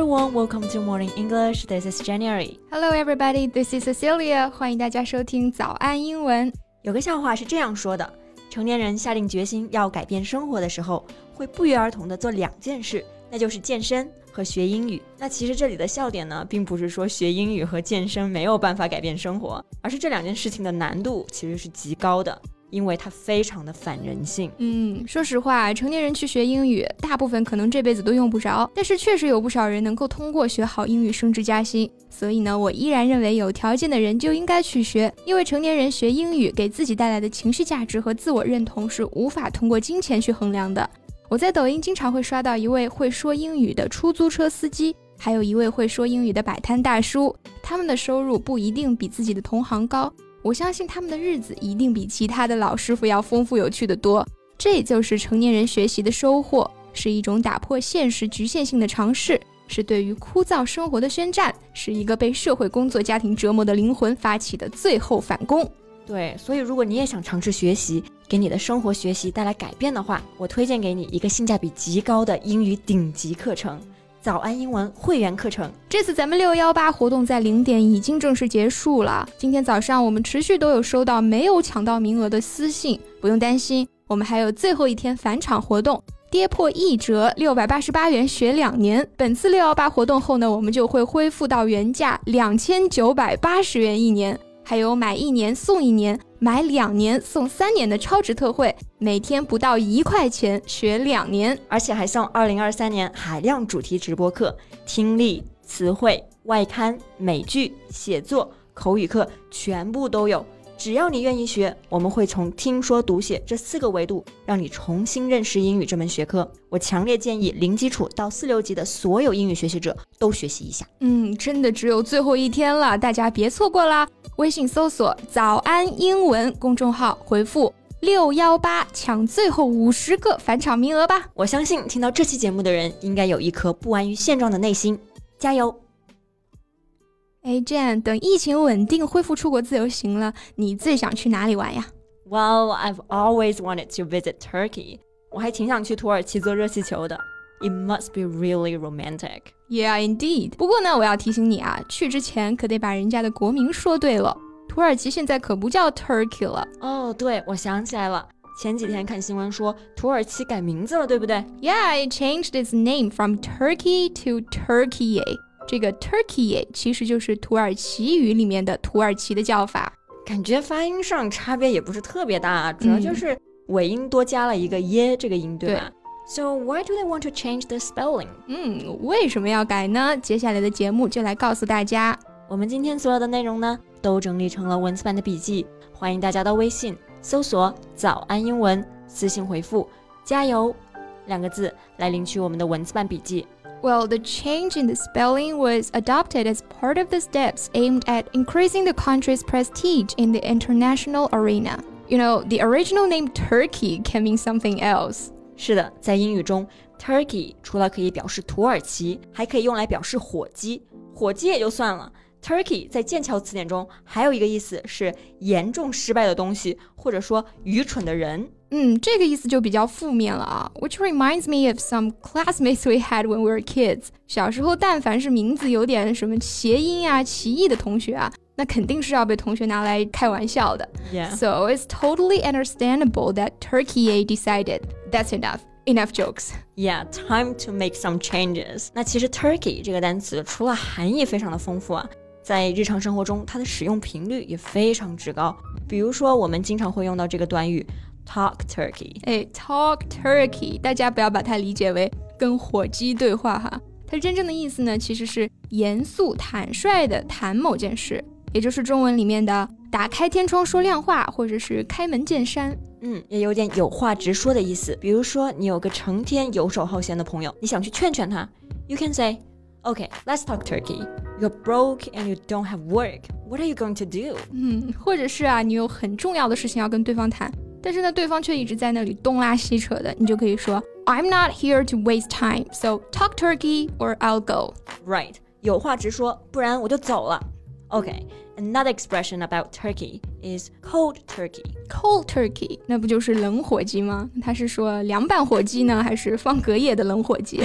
[0.00, 1.66] everyone, welcome to Morning English.
[1.66, 2.58] This is January.
[2.70, 4.48] Hello everybody, this is Cecilia.
[4.50, 6.50] 欢迎大家收听早安英文。
[6.80, 8.10] 有个笑话是这样说的：
[8.48, 15.02] 成年人下定决心要改变生活的时候，会不约而同的做两件事，那就是健身和学英语。
[15.18, 22.40] 那其实这里的笑点呢，并不是说学英语和健身没有办法改变生活，而是这两件事情的难度其实是极高的。
[22.70, 24.50] 因为它非常的反人性。
[24.58, 31.90] 嗯，说实话，成年人去学英语，大部分可能这辈子都用不着，但是确实有不少人能够通过学好英语升职加薪。
[32.08, 40.88] 所以呢，我依然认为有条件的人就应该去学，因为成年人学英语给自己带来的情绪价值和自我认同是无法通过金钱去衡量的。
[41.28, 50.12] 我在抖音经常会刷到一位会说英语的出租车司机，还有一位会说英语的摆摊大叔，他们的收入不一定比自己的同行高。
[50.42, 54.26] 我相信他们的日子一定比其他的老师傅要丰富有趣的多。
[54.56, 65.66] 这就是成年人学习的收获，是一种打破现实局限性的尝试，是对于枯燥生活的宣战，是一个被社会工作家庭折磨的灵魂发起的最后反攻。
[66.06, 73.80] 对，所以如果你也想尝试学习，给你的生活学习带来改变的话，我推荐给你一个性价比极高的英语顶级课程。
[74.22, 79.26] 早安英文会员课程，这次咱们六幺八活动在零点已经正式结束了。
[79.38, 89.08] 今天早上我们持续都有收到没有抢到名额的私信，不用担心，我们还有最后一天返场活动，跌破一折，六百八十八元学两年。
[89.16, 94.38] 本次六幺八活动后呢，我们就会恢复到原价两千九百八十元一年。
[94.62, 110.42] 还有买一年送一年，买两年送三年的超值特惠，每天不到一块钱学两年，而且还送二零二三年海量主题直播课，听力、词汇、外刊、美剧、写作、口语课全部都有。
[110.80, 116.50] 只要你愿意学，我们会从听说读写这四个维度，让你重新认识英语这门学科。
[116.70, 120.86] 我强烈建议零基础到四六级的所有英语学习者都学习一下。
[121.00, 124.08] 嗯，真的只有最后一天了，大家别错过啦！
[124.36, 127.70] 微信搜索“早安英文”公众号，回复
[128.00, 131.28] 六幺八抢最后五十个返场名额吧！
[131.34, 134.98] 我相信听到这期节目的人，应该有一颗不安于现状的内心，
[135.38, 135.74] 加油！
[137.42, 141.86] 哎，Jane，等疫情稳定，恢复出国自由行了，你最想去哪里玩呀
[142.28, 144.98] ？Well, I've always wanted to visit Turkey.
[145.30, 147.18] 我还挺想去土耳其坐热气球的。
[147.62, 149.40] It must be really romantic.
[149.70, 150.50] Yeah, indeed.
[150.50, 154.36] 不过呢，我要提醒你啊，去之前可得把人家的国名说对了。
[154.68, 156.68] 土耳其现在可不叫 Turkey 了。
[156.80, 158.28] 哦，对，我想起来了，
[158.62, 165.22] 前几天看新闻说土耳其改名字了，对不对？Yeah, it changed its name from Turkey to Turkey.
[165.66, 169.92] 这个 Turkey 其实就是土耳其语里面的土耳其的叫法，
[170.26, 173.38] 感觉发音上差别也不是特别大，主要就是
[173.68, 175.90] 尾音多加了一个耶这个音，对吧
[176.26, 178.28] ？So why do they want to change the spelling？
[178.48, 180.16] 嗯，为什么要改呢？
[180.16, 182.18] 接下来的节目就来告诉大家。
[182.48, 189.88] 我们今天所有的内容呢，都整理成了文字版的笔记，欢迎大家到微信搜索“早安英文”，私信回复
[190.24, 190.74] “加油”
[191.26, 193.46] 两个字来领取我们的文字版笔记。
[193.81, 198.83] Well, the change in the spelling was adopted as part of the steps aimed at increasing
[198.83, 201.83] the country's prestige in the international arena.
[202.07, 205.29] You know, the original name Turkey can mean something else.
[205.55, 206.67] 是的，在英语中，
[206.99, 210.81] Turkey 除了可以表示土耳其，还可以用来表示火鸡。
[211.13, 212.11] 火鸡也就算了，
[212.41, 218.49] Turkey 在剑桥词典中还有一个意思是严重失败的东西，或者说愚蠢的人。
[218.71, 220.71] 嗯，这个意思就比较负面了啊。
[220.75, 224.07] Which reminds me of some classmates we had when we were kids。
[224.27, 230.87] 小时候，但凡是名字有点什么谐音啊、歧义的同学啊，那肯定是要被同学拿来开玩笑的。
[231.13, 231.29] Yeah.
[231.35, 235.59] So it's totally understandable that Turkey decided that's enough.
[235.85, 236.49] Enough jokes.
[236.75, 238.87] Yeah, time to make some changes.
[238.93, 242.09] 那其实 Turkey 这个单词除了含义非常的丰富啊，
[242.43, 245.55] 在日常生活中它的使用频率也非常之高。
[245.87, 247.85] 比如说，我们经常会用到这个短语。
[248.26, 262.76] Talk turkey，哎，Talk turkey，大家不要把它理解为跟火鸡对话哈，它真正的意思呢，其实是严肃坦率的谈某件事，也就是中文里面的打开天窗说亮话，或者是开门见山。
[263.02, 264.96] 嗯，也有点有话直说的意思。
[265.00, 268.48] 比如说，你有个成天游手好闲的朋友，你想去劝劝他
[268.86, 269.38] ，You can say,
[269.82, 271.06] Okay, let's talk turkey.
[271.40, 273.22] You're broke and you don't have work.
[273.48, 274.36] What are you going to do?
[274.52, 277.50] 嗯，或者是啊，你有很重要的事情要跟对方谈。
[277.82, 284.74] 但是呢，对方却一直在那里东拉西扯的，你就可以说 I'm not here to waste time, so talk turkey or I'll go.
[285.06, 287.40] Right，有话直说，不然我就走了。
[287.88, 288.22] Okay,
[288.56, 291.64] another expression about turkey is cold turkey.
[291.88, 294.30] Cold turkey，那不就是冷火鸡吗？
[294.40, 297.60] 他是说凉拌火鸡呢，还是放隔夜的冷火鸡？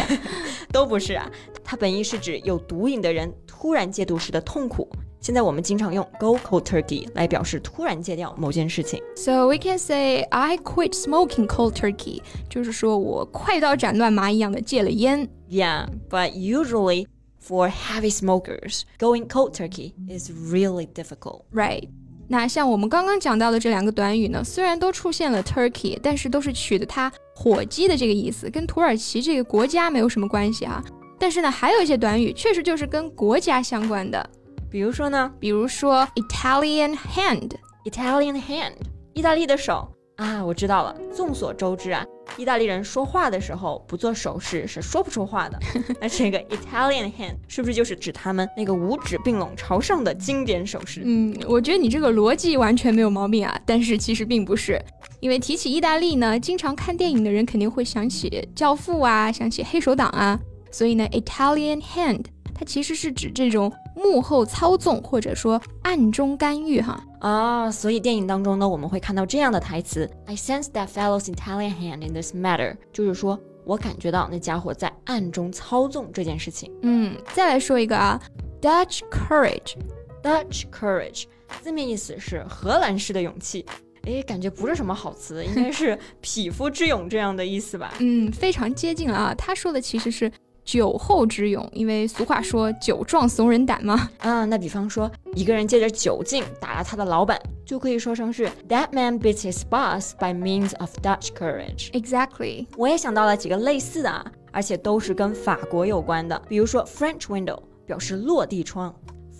[0.72, 1.30] 都不是啊，
[1.64, 4.90] 它本意是指有毒瘾的人突然戒毒时的痛苦。
[5.26, 9.02] 现在我们经常用 go cold turkey 来表示突然戒掉某件事情。
[9.16, 15.28] So we can say I quit smoking cold turkey，就是说我快刀斩乱麻一样的戒了烟。
[15.50, 17.08] Yeah, but usually
[17.44, 21.46] for heavy smokers, going cold turkey is really difficult.
[21.52, 21.90] Right.
[22.28, 30.84] 那像我们刚刚讲到的这两个短语呢，虽然都出现了 turkey，但是都是取的它火鸡的这个意思，跟土耳其这个国家没有什么关系啊。
[31.18, 34.30] 但是呢，还有一些短语确实就是跟国家相关的，
[34.76, 38.74] 比如说呢，比如说 Italian hand，Italian hand，
[39.14, 39.90] 意大利的手。
[40.18, 40.94] 啊，我知道了。
[41.16, 42.06] 众所周知啊，
[42.36, 45.58] 意大利人说话的时候不做手势是说不出话的。
[46.02, 51.04] 那这个 Italian hand 是不是就是指他们那个五指并拢朝上的经典手势？
[51.06, 53.58] 嗯，我觉得你这个逻辑完全没有毛病啊。
[53.66, 54.78] 但是其实并不是，
[55.22, 60.38] 因为提起意大利呢，经常看电影的人肯定会想起《教父》啊，想起《黑手党》啊，
[60.70, 62.26] 所以呢，Italian hand
[62.58, 67.04] 它其实是指这种幕后操纵或者说暗中干预哈。
[67.20, 76.72] 啊，所以电影当中呢，我们会看到这样的台词：“I sense that fellow's Italian hand in this matter。”就是说我感觉到那家伙在暗中操纵这件事情。
[76.84, 78.22] 嗯，再来说一个啊
[78.62, 79.76] ，Dutch courage。
[80.24, 81.26] Dutch courage
[81.62, 83.64] 字面意思是荷兰式的勇气，
[84.04, 87.94] 哎，感觉不是什么好词，应该是 匹夫之勇这样的意思吧？
[88.00, 89.36] 嗯，非常接近了啊。
[89.36, 90.32] 他说的其实是。
[90.66, 94.10] 酒后之勇，因为俗话说酒壮怂人胆嘛。
[94.18, 101.92] 啊，那比方说一个人借着酒劲打了他的老板，就可以说成是 That man beats his boss by means of Dutch courage.
[101.92, 102.66] Exactly.
[102.76, 106.42] 我也想到了几个类似的啊，而且都是跟法国有关的。
[106.50, 108.94] 比如说 French window 表示落地窗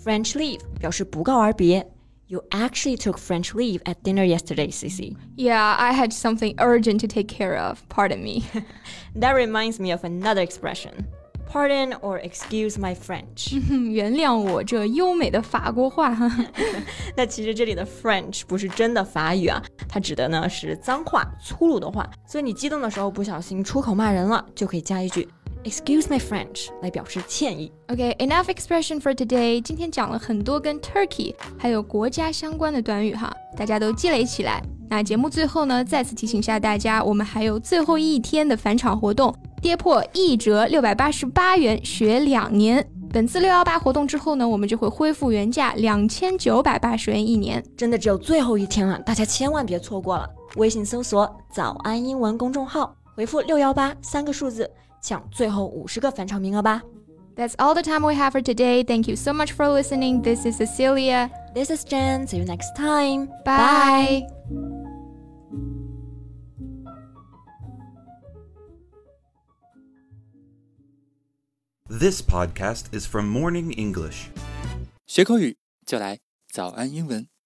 [0.04, 1.84] ，French leave 表示不告而别。
[2.27, 5.17] You actually took French leave at dinner yesterday, Cici.
[5.35, 7.83] Yeah, I had something urgent to take care of.
[7.89, 8.43] Pardon me.
[9.15, 11.07] that reminds me of another expression.
[11.45, 13.53] Pardon or excuse my French，
[13.91, 16.31] 原谅我这优美的法国话哈。
[17.17, 22.09] 那其实这里的 French 不是真的法语啊，它指的呢是脏话、粗鲁的话。
[22.25, 25.27] 所以你激动的时候不小心出口骂人了，就可以加一句
[25.66, 27.72] Excuse my French 来表示歉意。
[27.88, 29.60] OK，enough expression for today。
[29.60, 34.62] 今天讲了很多跟 Turkey 还有国家相关的短语哈，大家都积累起来。
[34.88, 39.34] 那节目最后呢，再次提醒一下大家，我们还有最后一天的返场活动。
[39.60, 50.30] 跌破一折六百八十八元学两年，本次六幺八活动之后呢，我们就会恢复原价两千九百八十元一年，真的只有最后一天了，大家千万别错过了。
[50.54, 54.70] 微信搜索“早安英文”公众号，回复六幺八三个数字，
[55.05, 56.81] 抢最后五十个返场名额吧。
[57.35, 58.83] That's all the time we have for today.
[58.83, 60.21] Thank you so much for listening.
[60.21, 61.29] This is Cecilia.
[61.55, 62.27] This is Jen.
[62.27, 63.29] See you next time.
[63.45, 64.27] Bye.
[71.87, 74.29] This podcast is from Morning English.
[75.07, 77.31] 学口语就来早安英文。